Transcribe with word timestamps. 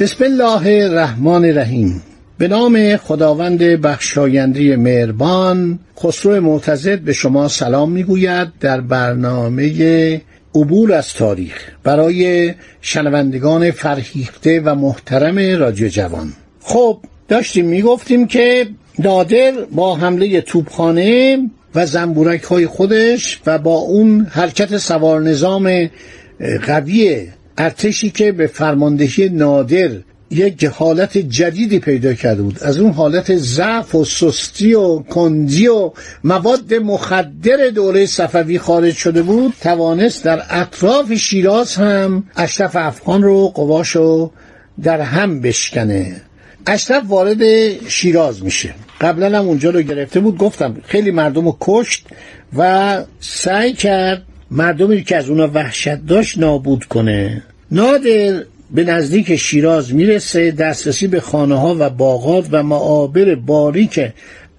بسم 0.00 0.24
الله 0.24 0.84
الرحمن 0.84 1.44
الرحیم. 1.44 2.02
به 2.38 2.48
نام 2.48 2.96
خداوند 2.96 3.58
بخشاینده 3.58 4.76
مهربان 4.76 5.78
خسرو 5.98 6.40
معتزد 6.40 6.98
به 6.98 7.12
شما 7.12 7.48
سلام 7.48 7.92
می‌گوید 7.92 8.48
در 8.60 8.80
برنامه 8.80 10.20
عبور 10.54 10.92
از 10.92 11.14
تاریخ 11.14 11.70
برای 11.84 12.54
شنوندگان 12.80 13.70
فرهیخته 13.70 14.60
و 14.64 14.74
محترم 14.74 15.58
رادیو 15.60 15.88
جوان. 15.88 16.32
خب 16.60 16.98
داشتیم 17.28 17.66
می‌گفتیم 17.66 18.26
که 18.26 18.66
نادر 18.98 19.52
با 19.72 19.96
حمله 19.96 20.40
توپخانه 20.40 21.38
و 21.74 21.86
زنبورک 21.86 22.42
های 22.42 22.66
خودش 22.66 23.40
و 23.46 23.58
با 23.58 23.74
اون 23.74 24.26
حرکت 24.30 24.78
سوار 24.78 25.20
نظام 25.20 25.90
قوی 26.66 27.26
ارتشی 27.58 28.10
که 28.10 28.32
به 28.32 28.46
فرماندهی 28.46 29.28
نادر 29.28 29.90
یک 30.30 30.64
حالت 30.64 31.18
جدیدی 31.18 31.78
پیدا 31.78 32.14
کرده 32.14 32.42
بود. 32.42 32.58
از 32.62 32.78
اون 32.78 32.92
حالت 32.92 33.36
ضعف 33.36 33.94
و 33.94 34.04
سستی 34.04 34.74
و 34.74 34.98
کندی 34.98 35.68
و 35.68 35.92
مواد 36.24 36.74
مخدر 36.74 37.70
دوره 37.74 38.06
صفوی 38.06 38.58
خارج 38.58 38.94
شده 38.94 39.22
بود 39.22 39.54
توانست 39.60 40.24
در 40.24 40.42
اطراف 40.50 41.14
شیراز 41.14 41.74
هم 41.74 42.24
اشرف 42.36 42.76
افغان 42.76 43.22
رو 43.22 43.48
قواشو 43.48 44.30
در 44.82 45.00
هم 45.00 45.40
بشکنه. 45.40 46.16
اشرف 46.66 47.02
وارد 47.08 47.40
شیراز 47.88 48.44
میشه. 48.44 48.74
قبلا 49.00 49.38
هم 49.38 49.48
اونجا 49.48 49.70
رو 49.70 49.82
گرفته 49.82 50.20
بود. 50.20 50.38
گفتم 50.38 50.76
خیلی 50.84 51.10
مردم 51.10 51.44
رو 51.44 51.56
کشت 51.60 52.06
و 52.56 53.02
سعی 53.20 53.72
کرد 53.72 54.22
مردمی 54.50 55.04
که 55.04 55.16
از 55.16 55.28
اونا 55.28 55.50
وحشت 55.54 56.06
داشت 56.06 56.38
نابود 56.38 56.84
کنه. 56.84 57.42
نادر 57.70 58.42
به 58.70 58.84
نزدیک 58.84 59.36
شیراز 59.36 59.94
می‌رسه 59.94 60.50
دسترسی 60.50 61.06
به 61.06 61.20
خانه 61.20 61.60
ها 61.60 61.76
و 61.78 61.90
باغات 61.90 62.48
و 62.50 62.62
معابر 62.62 63.34
باریک 63.34 64.00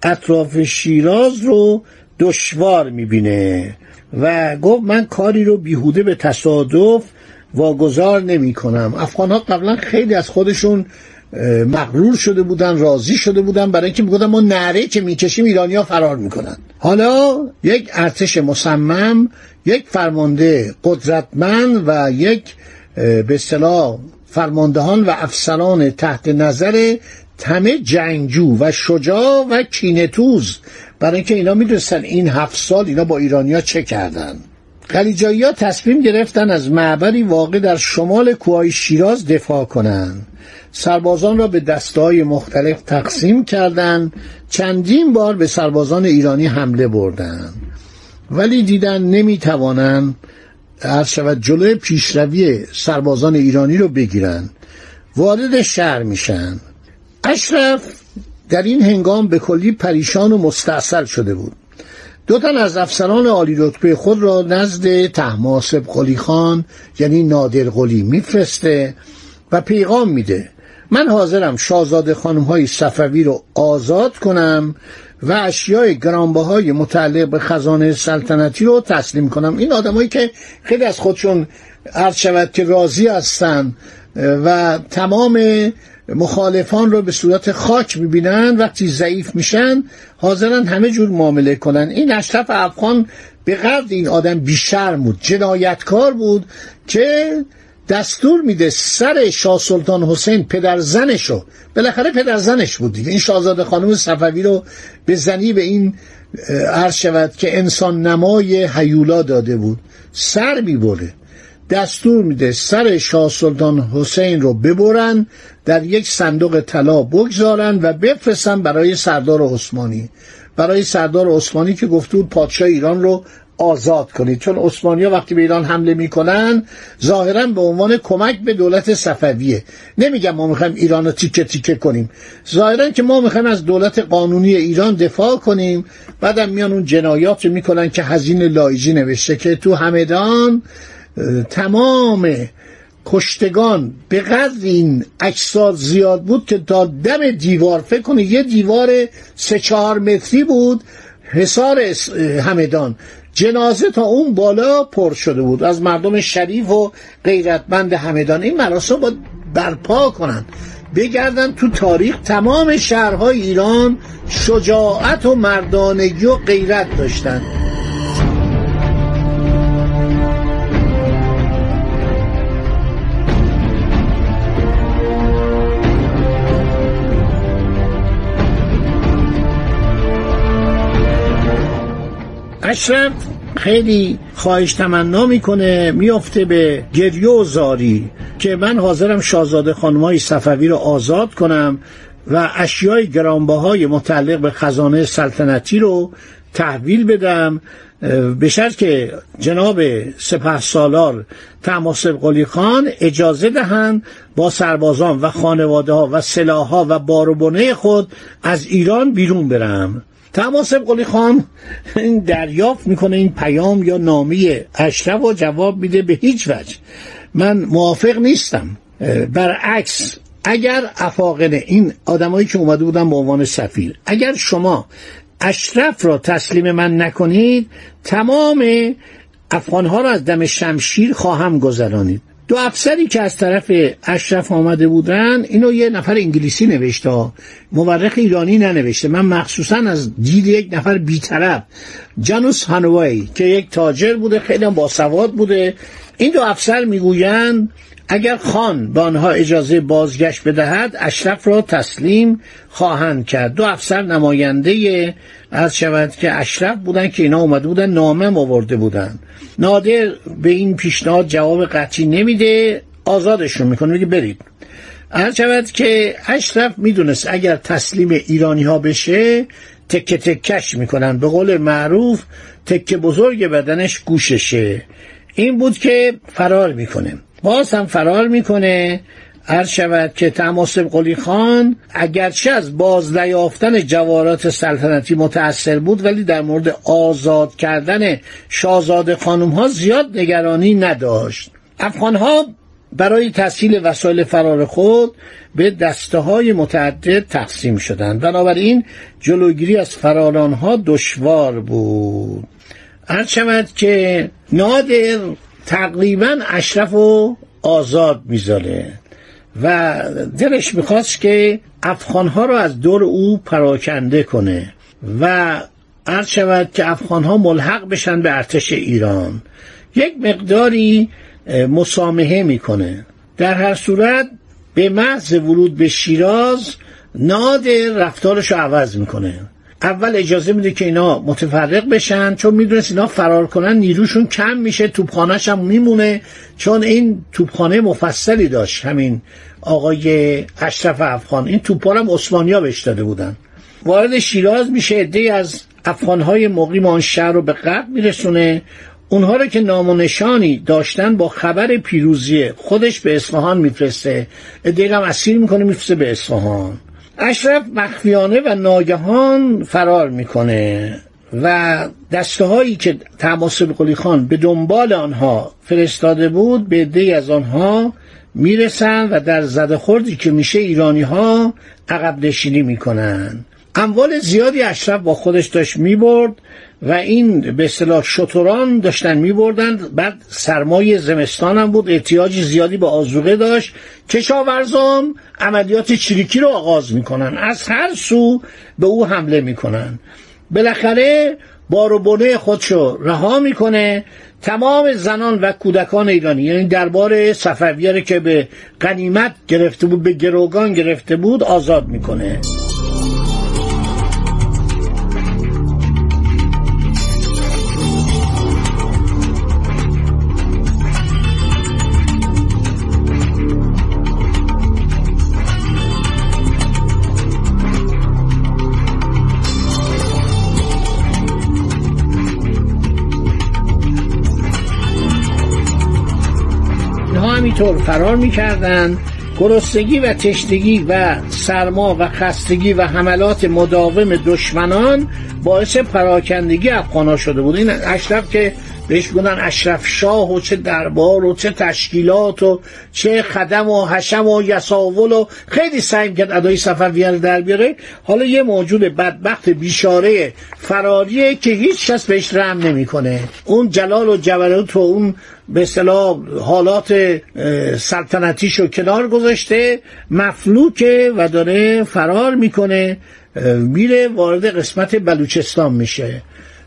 اطراف 0.02 0.62
شیراز 0.62 1.40
رو 1.40 1.82
دشوار 2.18 2.90
می‌بینه 2.90 3.76
و 4.20 4.56
گفت 4.56 4.82
من 4.82 5.04
کاری 5.04 5.44
رو 5.44 5.56
بیهوده 5.56 6.02
به 6.02 6.14
تصادف 6.14 7.02
واگذار 7.54 8.22
نمی 8.22 8.54
کنم 8.54 8.94
افغان 8.98 9.30
ها 9.30 9.38
قبلا 9.38 9.76
خیلی 9.76 10.14
از 10.14 10.28
خودشون 10.28 10.86
مغرور 11.66 12.16
شده 12.16 12.42
بودن 12.42 12.78
راضی 12.78 13.16
شده 13.16 13.40
بودن 13.40 13.70
برای 13.70 13.84
اینکه 13.84 14.02
می‌گفتن 14.02 14.26
ما 14.26 14.40
نره 14.40 14.86
که 14.86 15.00
می‌کشیم 15.00 15.44
ایرانی 15.44 15.74
ها 15.74 15.82
فرار 15.82 16.16
می‌کنن. 16.16 16.56
حالا 16.78 17.38
یک 17.62 17.90
ارتش 17.92 18.36
مصمم 18.36 19.28
یک 19.66 19.84
فرمانده 19.88 20.74
قدرتمند 20.84 21.84
و 21.86 22.10
یک 22.12 22.42
به 22.94 23.26
اصطلاح 23.30 23.98
فرماندهان 24.26 25.04
و 25.04 25.10
افسران 25.10 25.90
تحت 25.90 26.28
نظر 26.28 26.96
همه 27.44 27.78
جنگجو 27.78 28.56
و 28.60 28.72
شجاع 28.72 29.46
و 29.50 29.62
کینتوز 29.62 30.58
برای 30.98 31.16
اینکه 31.16 31.34
اینا 31.34 31.54
می‌دونستن 31.54 32.04
این 32.04 32.28
هفت 32.28 32.56
سال 32.56 32.86
اینا 32.86 33.04
با 33.04 33.18
ایرانیا 33.18 33.60
چه 33.60 33.82
کردن. 33.82 34.36
خلیجایی 34.88 35.42
ها 35.42 35.52
تصمیم 35.52 36.02
گرفتن 36.02 36.50
از 36.50 36.70
معبری 36.70 37.22
واقع 37.22 37.58
در 37.58 37.76
شمال 37.76 38.32
کوهای 38.32 38.70
شیراز 38.70 39.26
دفاع 39.26 39.64
کنند 39.64 40.26
سربازان 40.72 41.38
را 41.38 41.46
به 41.48 41.60
دستهای 41.60 42.22
مختلف 42.22 42.82
تقسیم 42.82 43.44
کردند. 43.44 44.12
چندین 44.50 45.12
بار 45.12 45.36
به 45.36 45.46
سربازان 45.46 46.04
ایرانی 46.04 46.46
حمله 46.46 46.88
بردند. 46.88 47.54
ولی 48.30 48.62
دیدن 48.62 49.02
نمی‌توانند 49.02 50.14
هر 50.82 51.04
شود 51.04 51.40
جلوی 51.40 51.74
پیشروی 51.74 52.66
سربازان 52.72 53.34
ایرانی 53.34 53.76
رو 53.76 53.88
بگیرن 53.88 54.50
وارد 55.16 55.62
شهر 55.62 56.02
میشن. 56.02 56.60
اشرف 57.24 57.82
در 58.48 58.62
این 58.62 58.82
هنگام 58.82 59.28
به 59.28 59.38
کلی 59.38 59.72
پریشان 59.72 60.32
و 60.32 60.38
مستاصل 60.38 61.04
شده 61.04 61.34
بود. 61.34 61.52
دو 62.26 62.38
تن 62.38 62.56
از 62.56 62.76
افسران 62.76 63.26
عالی 63.26 63.54
رتبه 63.58 63.94
خود 63.94 64.22
را 64.22 64.42
نزد 64.42 65.06
تحماسب 65.06 65.84
قلی 65.86 66.16
خان 66.16 66.64
یعنی 66.98 67.22
نادر 67.22 67.64
قلی 67.64 68.02
میفرسته 68.02 68.94
و 69.52 69.60
پیغام 69.60 70.08
میده 70.08 70.50
من 70.90 71.08
حاضرم 71.08 71.56
شاهزاده 71.56 72.14
خانم 72.14 72.42
های 72.42 72.66
صفوی 72.66 73.24
رو 73.24 73.44
آزاد 73.54 74.16
کنم 74.16 74.74
و 75.22 75.32
اشیای 75.32 75.98
گرانبهای 75.98 76.72
متعلق 76.72 77.28
به 77.28 77.38
خزانه 77.38 77.92
سلطنتی 77.92 78.64
رو 78.64 78.80
تسلیم 78.80 79.28
کنم. 79.28 79.56
این 79.56 79.72
آدمایی 79.72 80.08
که 80.08 80.30
خیلی 80.62 80.84
از 80.84 81.00
خودشون 81.00 81.46
عرض 81.94 82.16
شود 82.16 82.52
که 82.52 82.64
راضی 82.64 83.06
هستن 83.06 83.76
و 84.16 84.78
تمام 84.90 85.38
مخالفان 86.08 86.90
رو 86.90 87.02
به 87.02 87.12
صورت 87.12 87.52
خاک 87.52 87.98
می‌بینن 87.98 88.56
وقتی 88.56 88.88
ضعیف 88.88 89.34
میشن 89.34 89.84
حاضرن 90.16 90.66
همه 90.66 90.90
جور 90.90 91.08
معامله 91.08 91.56
کنن. 91.56 91.88
این 91.88 92.12
اشرف 92.12 92.46
افغان 92.48 93.06
به 93.44 93.54
قدر 93.54 93.86
این 93.88 94.08
آدم 94.08 94.40
بیشرم 94.40 95.02
بود 95.02 95.18
جنایتکار 95.20 96.12
بود 96.12 96.44
که 96.86 97.44
دستور 97.88 98.40
میده 98.40 98.70
سر 98.70 99.30
شاه 99.30 99.58
سلطان 99.58 100.02
حسین 100.02 100.44
پدر 100.44 100.78
زنشو 100.78 101.44
بالاخره 101.76 102.12
پدر 102.12 102.36
زنش 102.36 102.76
بود 102.76 102.92
دیگه. 102.92 103.10
این 103.10 103.18
شاهزاده 103.18 103.64
خانم 103.64 103.94
صفوی 103.94 104.42
رو 104.42 104.64
به 105.06 105.16
زنی 105.16 105.52
به 105.52 105.62
این 105.62 105.94
عرض 106.72 106.94
شود 106.94 107.32
که 107.36 107.58
انسان 107.58 108.06
نمای 108.06 108.64
حیولا 108.64 109.22
داده 109.22 109.56
بود. 109.56 109.78
سر 110.12 110.60
می‌بره. 110.60 111.12
دستور 111.70 112.24
میده 112.24 112.52
سر 112.52 112.98
شاه 112.98 113.30
سلطان 113.30 113.80
حسین 113.80 114.40
رو 114.40 114.54
ببرن 114.54 115.26
در 115.64 115.84
یک 115.84 116.08
صندوق 116.08 116.60
طلا 116.60 117.02
بگذارن 117.02 117.78
و 117.82 117.92
بفرستن 117.92 118.62
برای 118.62 118.96
سردار 118.96 119.42
عثمانی. 119.42 120.08
برای 120.56 120.82
سردار 120.82 121.28
عثمانی 121.28 121.74
که 121.74 121.86
گفته 121.86 122.16
بود 122.16 122.28
پادشاه 122.28 122.68
ایران 122.68 123.02
رو 123.02 123.24
آزاد 123.58 124.10
کنید. 124.10 124.38
چون 124.38 124.56
ها 124.56 125.10
وقتی 125.10 125.34
به 125.34 125.40
ایران 125.40 125.64
حمله 125.64 125.94
می‌کنن 125.94 126.66
ظاهرا 127.04 127.46
به 127.46 127.60
عنوان 127.60 127.96
کمک 127.96 128.40
به 128.40 128.54
دولت 128.54 128.94
صفویه. 128.94 129.64
نمیگم 129.98 130.30
ما 130.30 130.46
می‌خوایم 130.46 130.74
ایران 130.74 131.04
رو 131.04 131.12
تیکه 131.12 131.44
تیکه 131.44 131.74
کنیم. 131.74 132.10
ظاهرا 132.54 132.90
که 132.90 133.02
ما 133.02 133.20
می‌خوایم 133.20 133.46
از 133.46 133.64
دولت 133.64 133.98
قانونی 133.98 134.54
ایران 134.54 134.94
دفاع 134.94 135.36
کنیم. 135.36 135.84
بعدم 136.20 136.48
میان 136.48 136.72
اون 136.72 136.84
جنایات 136.84 137.46
رو 137.46 137.52
می‌کنن 137.52 137.90
که 137.90 138.02
هزین 138.02 138.42
لایجی 138.42 138.92
نوشته 138.92 139.36
که 139.36 139.56
تو 139.56 139.74
همدان 139.74 140.62
تمام 141.50 142.48
کشتگان 143.06 143.94
به 144.08 144.20
قدر 144.20 144.62
این 144.62 145.04
اجساد 145.20 145.74
زیاد 145.74 146.22
بود 146.22 146.46
که 146.46 146.58
تا 146.58 146.86
دم 146.86 147.30
دیوار 147.30 147.80
فکر 147.80 148.02
کنه 148.02 148.22
یه 148.22 148.42
دیوار 148.42 148.88
سه 149.36 149.58
چهار 149.58 149.98
متری 149.98 150.44
بود 150.44 150.84
حصار 151.30 151.80
همدان. 152.40 152.96
جنازه 153.38 153.90
تا 153.90 154.02
اون 154.02 154.34
بالا 154.34 154.84
پر 154.84 155.14
شده 155.14 155.42
بود. 155.42 155.62
از 155.62 155.82
مردم 155.82 156.20
شریف 156.20 156.70
و 156.70 156.92
غیرتمند 157.24 157.92
همدان. 157.92 158.42
این 158.42 158.56
مراسم 158.56 158.96
باید 158.96 159.18
برپا 159.54 160.10
کنند. 160.10 160.46
بگردن 160.94 161.52
تو 161.52 161.68
تاریخ 161.70 162.20
تمام 162.20 162.76
شهرهای 162.76 163.42
ایران 163.42 163.98
شجاعت 164.28 165.26
و 165.26 165.34
مردانگی 165.34 166.26
و 166.26 166.36
غیرت 166.36 166.86
داشتند. 166.98 167.42
اشرف 182.62 183.12
خیلی 183.58 184.18
خواهش 184.34 184.72
تمنا 184.72 185.26
می‌کنه 185.26 185.92
میافته 185.92 186.44
به 186.44 186.84
گریه 186.94 187.28
و 187.28 187.44
زاری 187.44 188.10
که 188.38 188.56
من 188.56 188.78
حاضرم 188.78 189.20
شاهزاده 189.20 189.74
خانمای 189.74 190.18
صفوی 190.18 190.68
رو 190.68 190.76
آزاد 190.76 191.34
کنم 191.34 191.78
و 192.30 192.50
اشیای 192.56 193.08
گرانبهای 193.08 193.86
متعلق 193.86 194.38
به 194.38 194.50
خزانه 194.50 195.04
سلطنتی 195.04 195.78
رو 195.78 196.12
تحویل 196.54 197.04
بدم 197.04 197.60
به 198.40 198.48
شرط 198.48 198.76
که 198.76 199.12
جناب 199.38 199.80
سپه 200.18 200.60
سالار 200.60 201.24
تماسب 201.62 202.12
قلی 202.20 202.44
خان 202.44 202.88
اجازه 203.00 203.50
دهند 203.50 204.02
با 204.36 204.50
سربازان 204.50 205.18
و 205.20 205.30
خانواده 205.30 205.92
ها 205.92 206.08
و 206.12 206.20
سلاح 206.20 206.68
ها 206.68 206.86
و 206.88 206.98
باروبونه 206.98 207.74
خود 207.74 208.12
از 208.42 208.66
ایران 208.66 209.12
بیرون 209.12 209.48
برم. 209.48 210.02
تماسب 210.32 210.84
قلی 210.86 211.04
خان 211.04 211.44
دریافت 212.26 212.86
می‌کنه 212.86 213.16
این 213.16 213.32
پیام 213.32 213.82
یا 213.82 213.98
نامی 213.98 214.60
اشرف 214.74 215.22
و 215.22 215.32
جواب 215.32 215.78
میده 215.78 216.02
به 216.02 216.14
هیچ 216.14 216.48
وجه. 216.48 216.76
من 217.34 217.64
موافق 217.64 218.18
نیستم. 218.18 218.76
برعکس 219.32 220.16
اگر 220.44 220.90
افاقن 220.96 221.54
این 221.54 221.92
آدمایی 222.04 222.46
که 222.46 222.58
اومده 222.58 222.84
بودن 222.84 223.10
به 223.10 223.16
عنوان 223.16 223.44
سفیر 223.44 223.98
اگر 224.06 224.34
شما 224.34 224.86
اشرف 225.40 226.04
را 226.04 226.18
تسلیم 226.18 226.70
من 226.70 227.02
نکنید 227.02 227.70
تمام 228.04 228.64
افغانها 229.50 230.00
را 230.00 230.10
از 230.10 230.24
دم 230.24 230.46
شمشیر 230.46 231.12
خواهم 231.12 231.58
گذرانید. 231.58 232.22
دو 232.48 232.56
افسری 232.56 233.06
که 233.06 233.22
از 233.22 233.36
طرف 233.36 233.72
اشرف 234.04 234.52
آمده 234.52 234.88
بودن 234.88 235.44
اینو 235.44 235.72
یه 235.72 235.90
نفر 235.90 236.14
انگلیسی 236.14 236.66
نوشته. 236.66 237.32
مورخ 237.72 238.12
ایرانی 238.16 238.58
ننوشته. 238.58 239.08
من 239.08 239.24
مخصوصا 239.24 239.76
از 239.76 240.14
دید 240.22 240.46
یک 240.46 240.68
نفر 240.72 240.98
بیطرف. 240.98 241.62
جانوس 242.20 242.64
هانوی 242.64 243.28
که 243.34 243.44
یک 243.44 243.70
تاجر 243.70 244.16
بوده 244.16 244.40
خیلی 244.40 244.64
هم 244.64 244.74
باسواد 244.74 245.32
بوده. 245.32 245.74
این 246.16 246.32
دو 246.32 246.42
افسر 246.42 246.84
می‌گویند 246.84 247.72
اگر 248.08 248.36
خان 248.36 248.92
به 248.92 249.00
آنها 249.00 249.30
اجازه 249.30 249.80
بازگشت 249.80 250.48
بدهد 250.48 250.96
اشرف 250.98 251.48
را 251.48 251.62
تسلیم 251.62 252.40
خواهند 252.68 253.26
کرد. 253.26 253.54
دو 253.54 253.64
افسر 253.64 254.02
نماینده 254.02 255.14
از 255.50 255.76
شود 255.76 256.10
که 256.10 256.32
اشرف 256.32 256.78
بودن 256.78 257.08
که 257.08 257.22
اینا 257.22 257.40
اومده 257.40 257.68
بودن 257.68 257.90
نامه 257.90 258.26
آورده 258.26 258.76
بودن 258.76 259.18
نادر 259.58 260.12
به 260.42 260.50
این 260.50 260.76
پیشنهاد 260.76 261.26
جواب 261.26 261.66
قطعی 261.66 262.06
نمیده 262.06 262.82
آزادشون 263.04 263.66
می‌کنه 263.66 263.92
میگه 263.92 264.06
برید. 264.06 264.40
هر 265.10 265.32
شود 265.32 265.70
که 265.70 266.16
اشرف 266.26 266.78
می‌دونست 266.78 267.26
اگر 267.30 267.56
تسلیم 267.56 268.10
ایرانی 268.10 268.62
ها 268.62 268.78
بشه 268.78 269.46
تکه 269.88 270.18
تکش 270.18 270.74
می‌کنن. 270.74 271.18
به 271.18 271.28
قول 271.28 271.56
معروف 271.56 272.22
تکه 272.66 272.96
بزرگ 272.96 273.46
بدنش 273.46 273.98
گوششه. 273.98 274.82
این 275.34 275.58
بود 275.58 275.78
که 275.78 276.14
فرار 276.34 276.72
می‌کنه. 276.72 277.18
باز 277.42 277.74
هم 277.74 277.86
فرار 277.86 278.28
می‌کنه. 278.28 279.00
هر 279.44 279.64
شود 279.64 280.14
که 280.14 280.30
تماسب 280.30 280.88
قلی 280.88 281.14
خان 281.14 281.76
اگرچه 281.94 282.50
از 282.50 282.78
باز 282.78 283.16
نیافتن 283.16 283.80
جوارات 283.80 284.48
سلطنتی 284.48 285.14
متأثر 285.14 285.78
بود 285.78 286.04
ولی 286.04 286.24
در 286.24 286.40
مورد 286.40 286.76
آزاد 286.84 287.56
کردن 287.56 288.20
شاهزاده 288.48 289.16
خانم 289.16 289.48
ها 289.48 289.68
زیاد 289.68 290.18
نگرانی 290.18 290.74
نداشت. 290.74 291.50
افغان 291.78 292.16
ها 292.16 292.46
برای 292.92 293.30
تسهیل 293.30 293.80
وسایل 293.82 294.24
فرار 294.24 294.64
خود 294.64 295.14
به 295.54 295.70
دسته 295.70 296.18
های 296.18 296.52
متعدد 296.52 297.26
تقسیم 297.26 297.76
شدند. 297.76 298.20
بنابراین 298.20 298.84
جلوگیری 299.20 299.76
از 299.76 299.90
فراران 299.90 300.52
ها 300.52 300.82
دشوار 300.86 301.60
بود. 301.60 302.44
هر 303.08 303.24
شود 303.24 303.68
که 303.76 304.30
نادر 304.52 305.18
تقریبا 305.68 306.38
اشرف 306.48 306.94
و 306.94 307.36
آزاد 307.62 308.22
می‌ذاره. 308.24 308.92
و 309.62 310.02
دلش 310.38 310.74
می‌خواست 310.74 311.20
که 311.20 311.60
افغانها 311.82 312.44
رو 312.44 312.54
از 312.54 312.80
دور 312.80 313.04
او 313.04 313.38
پراکنده 313.38 314.22
کنه 314.22 314.72
و 315.20 315.60
عرض 316.06 316.26
شود 316.28 316.70
که 316.74 316.90
افغانها 316.90 317.36
ملحق 317.36 317.88
بشن 317.88 318.22
به 318.22 318.36
ارتش 318.36 318.72
ایران. 318.72 319.42
یک 319.96 320.14
مقداری 320.20 321.08
مسامحه 321.68 322.42
می‌کنه. 322.42 323.06
در 323.36 323.54
هر 323.54 323.74
صورت 323.74 324.30
به 324.74 324.88
محض 324.88 325.32
ورود 325.32 325.76
به 325.76 325.88
شیراز 325.88 326.74
نادر 327.14 327.92
رفتارش 327.96 328.52
رو 328.52 328.58
عوض 328.58 328.96
می‌کنه. 328.96 329.40
اول 329.82 330.16
اجازه 330.16 330.52
میده 330.52 330.70
که 330.70 330.84
اینا 330.84 331.18
متفرق 331.18 331.88
بشن 331.88 332.34
چون 332.34 332.54
می‌دونست 332.54 332.90
اینا 332.90 333.06
فرار 333.06 333.46
کنن 333.46 333.76
نیروشون 333.76 334.26
کم 334.26 334.56
میشه 334.56 334.88
توپخانهش 334.88 335.48
هم 335.48 335.58
میمونه. 335.58 336.20
چون 336.56 336.82
این 336.82 337.24
توپخانه 337.32 337.80
مفصلی 337.80 338.48
داشت 338.48 338.84
همین 338.84 339.20
آقای 339.60 340.44
اشرف 340.60 341.00
افغان. 341.00 341.48
این 341.48 341.58
توپا 341.58 341.94
هم 341.94 342.10
عثمانیا 342.10 342.60
بهش 342.60 342.82
داده 342.82 343.04
بودن. 343.04 343.36
وارد 343.84 344.18
شیراز 344.18 344.70
میشه 344.70 344.94
عده 344.94 345.32
از 345.32 345.62
افغانهای 345.84 346.48
مقیم 346.48 346.86
آن 346.86 347.00
شهر 347.00 347.32
رو 347.32 347.42
به 347.42 347.52
قبل 347.52 347.92
میرسونه. 347.92 348.62
اونها 349.08 349.36
رو 349.36 349.46
که 349.46 349.60
نام 349.60 349.88
و 349.88 349.94
نشانی 349.94 350.62
داشتن 350.66 351.16
با 351.16 351.28
خبر 351.28 351.76
پیروزی 351.76 352.50
خودش 352.56 353.00
به 353.00 353.16
اصفهان 353.16 353.58
میفرسته. 353.58 354.26
عده 354.64 354.96
هم 354.96 355.02
اسیر 355.02 355.38
می‌کنه 355.38 355.64
میفرسته 355.64 355.94
به 355.94 356.10
اصفهان. 356.10 356.78
اشرف 357.18 357.62
مخفیانه 357.74 358.40
و 358.40 358.54
ناگهان 358.54 359.64
فرار 359.64 360.10
می‌کنه 360.10 360.94
و 361.42 361.88
دسته 362.12 362.44
هایی 362.44 362.76
که 362.76 362.96
تماسب 363.18 363.72
قلی 363.72 363.94
خان 363.94 364.26
به 364.26 364.36
دنبال 364.36 364.92
آنها 364.92 365.52
فرستاده 365.62 366.28
بود 366.28 366.68
به 366.68 366.84
دی 366.84 367.12
از 367.12 367.30
آنها 367.30 367.92
می‌رسن 368.34 369.08
و 369.08 369.20
در 369.20 369.42
زده 369.42 369.76
خوردی 369.76 370.16
که 370.16 370.30
میشه 370.30 370.58
ایرانی 370.58 371.02
ها 371.02 371.54
عقب 371.88 372.26
نشینی 372.26 372.62
می‌کنن. 372.62 373.44
اموال 373.78 374.18
زیادی 374.18 374.62
اشرف 374.62 375.00
با 375.00 375.14
خودش 375.14 375.46
داشت 375.46 375.76
می‌برد 375.76 376.32
و 376.82 376.92
این 376.92 377.40
به 377.40 377.64
اصطلاح 377.64 378.02
شتران 378.02 378.80
داشتن 378.80 379.18
میبردند 379.18 379.94
بعد 379.94 380.14
سرمایه 380.28 380.98
زمستان 380.98 381.58
هم 381.58 381.70
بود. 381.70 381.90
احتیاج 381.90 382.40
زیادی 382.40 382.76
به 382.76 382.86
آزوقه 382.86 383.36
داشت. 383.36 383.74
کشاورزان 384.08 385.14
عملیات 385.40 385.92
چریکی 385.92 386.40
رو 386.40 386.48
آغاز 386.48 386.94
می‌کنن. 386.94 387.38
از 387.38 387.68
هر 387.68 387.94
سو 387.94 388.42
به 388.78 388.86
او 388.86 389.06
حمله 389.06 389.40
می‌کنن. 389.40 389.98
بالاخره 390.50 391.36
باروبونه 391.70 392.36
خودشو 392.36 392.98
رها 393.02 393.38
می‌کنه. 393.38 394.04
تمام 394.42 394.92
زنان 394.92 395.40
و 395.40 395.52
کودکان 395.52 396.08
ایرانی 396.08 396.42
یعنی 396.42 396.64
دربار 396.64 397.32
صفویه 397.32 398.02
که 398.02 398.20
به 398.20 398.48
قنیمت 398.80 399.34
گرفته 399.48 399.86
بود 399.86 400.02
به 400.02 400.12
گروگان 400.12 400.72
گرفته 400.72 401.16
بود 401.16 401.42
آزاد 401.42 401.88
می‌کنه. 401.88 402.40
همینطور 427.58 427.84
فرار 427.84 428.16
می‌کردند. 428.16 428.98
گرسنگی 429.38 429.98
و 429.98 430.12
تشنگی 430.12 430.84
و 430.88 431.16
سرما 431.30 431.96
و 431.98 432.08
خستگی 432.08 432.72
و 432.72 432.82
حملات 432.82 433.44
مداوم 433.44 434.16
دشمنان 434.16 435.08
باعث 435.44 435.76
پراکندگی 435.76 436.70
افغانا 436.70 437.16
شده 437.16 437.42
بود. 437.42 437.56
این 437.56 437.70
اشرف 437.70 438.30
که 438.30 438.52
بهش 438.88 439.08
بودن 439.08 439.38
اشرف 439.40 439.86
شاه 439.86 440.32
و 440.32 440.40
چه 440.40 440.56
دربار 440.56 441.24
و 441.24 441.34
چه 441.34 441.50
تشکیلات 441.50 442.42
و 442.42 442.60
چه 442.92 443.22
خدم 443.22 443.68
و 443.68 443.86
حشم 443.86 444.26
و 444.26 444.42
یساول 444.42 445.12
و 445.12 445.26
خیلی 445.48 445.80
سعی 445.80 446.14
کرد 446.14 446.32
ادای 446.32 446.56
صفویه 446.56 447.10
رو 447.10 447.18
در 447.18 447.40
بیاره. 447.40 447.76
حالا 448.04 448.24
یه 448.24 448.42
موجود 448.42 448.80
بدبخت 448.80 449.48
بیشاره 449.48 450.32
فراریه 450.58 451.34
که 451.34 451.50
هیچ 451.50 451.90
کس 451.90 452.06
بهش 452.06 452.34
رحم 452.34 452.58
نمی‌کنه. 452.58 453.20
اون 453.44 453.70
جلال 453.70 454.08
و 454.08 454.16
جبروت 454.16 454.76
و 454.76 454.78
اون 454.78 455.14
به 455.48 455.62
اصطلاح 455.62 456.16
حالات 456.40 457.20
سلطنتیشو 457.78 458.66
کنار 458.66 459.08
گذاشته 459.08 459.80
مفلوکه 460.10 461.12
و 461.16 461.28
داره 461.28 461.84
فرار 461.84 462.34
می‌کنه 462.34 462.96
میره 463.58 464.08
وارد 464.08 464.58
قسمت 464.58 464.96
بلوچستان 464.96 465.72
میشه. 465.72 466.22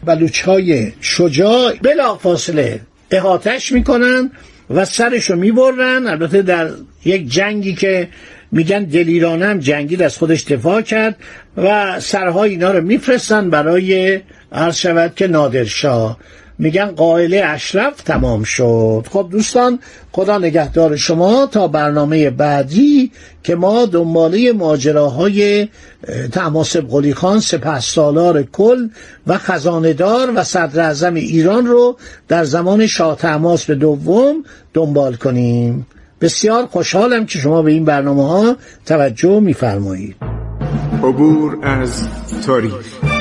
بلوچ 0.05 0.41
های 0.41 0.91
شجاع 1.01 1.73
بلا 1.81 2.15
فاصله 2.15 2.81
احاتش 3.11 3.71
می‌کنن 3.71 4.31
و 4.69 4.85
سرشو 4.85 5.35
می‌برن. 5.35 6.07
البته 6.07 6.41
در 6.41 6.69
یک 7.05 7.27
جنگی 7.27 7.75
که 7.75 8.07
میگن 8.51 8.83
دلیرانه 8.83 9.45
هم 9.45 9.59
جنگید 9.59 10.01
از 10.01 10.17
خودش 10.17 10.43
دفاع 10.43 10.81
کرد 10.81 11.15
و 11.57 11.99
سرهای 11.99 12.49
اینا 12.49 12.71
رو 12.71 12.81
میفرستن 12.81 13.49
برای 13.49 14.19
عرض 14.51 14.77
شود 14.77 15.15
که 15.15 15.27
نادرشاه. 15.27 16.17
میگن 16.61 16.85
قائله 16.85 17.41
اشرف 17.45 18.01
تمام 18.01 18.43
شد. 18.43 19.05
خب 19.11 19.27
دوستان 19.31 19.79
خدا 20.11 20.37
نگهدار 20.37 20.95
شما 20.95 21.45
تا 21.45 21.67
برنامه 21.67 22.29
بعدی 22.29 23.11
که 23.43 23.55
ما 23.55 23.85
دنباله 23.85 24.53
ماجراهای 24.53 25.67
تماسب 26.31 26.87
قلی 26.89 27.13
خان 27.13 27.39
سپه 27.39 27.79
سالار 27.79 28.43
کل 28.43 28.87
و 29.27 29.37
خزاندار 29.37 30.31
و 30.35 30.43
صدر 30.43 31.13
ایران 31.13 31.65
رو 31.65 31.97
در 32.27 32.43
زمان 32.43 32.87
شاه 32.87 33.17
تماس 33.17 33.65
به 33.65 33.75
دوم 33.75 34.43
دنبال 34.73 35.15
کنیم. 35.15 35.87
بسیار 36.21 36.65
خوشحالم 36.65 37.25
که 37.25 37.39
شما 37.39 37.61
به 37.61 37.71
این 37.71 37.85
برنامه 37.85 38.27
ها 38.27 38.55
توجه 38.85 39.39
میفرمایید. 39.39 40.15
عبور 41.03 41.57
از 41.61 42.07
تاریخ. 42.45 43.20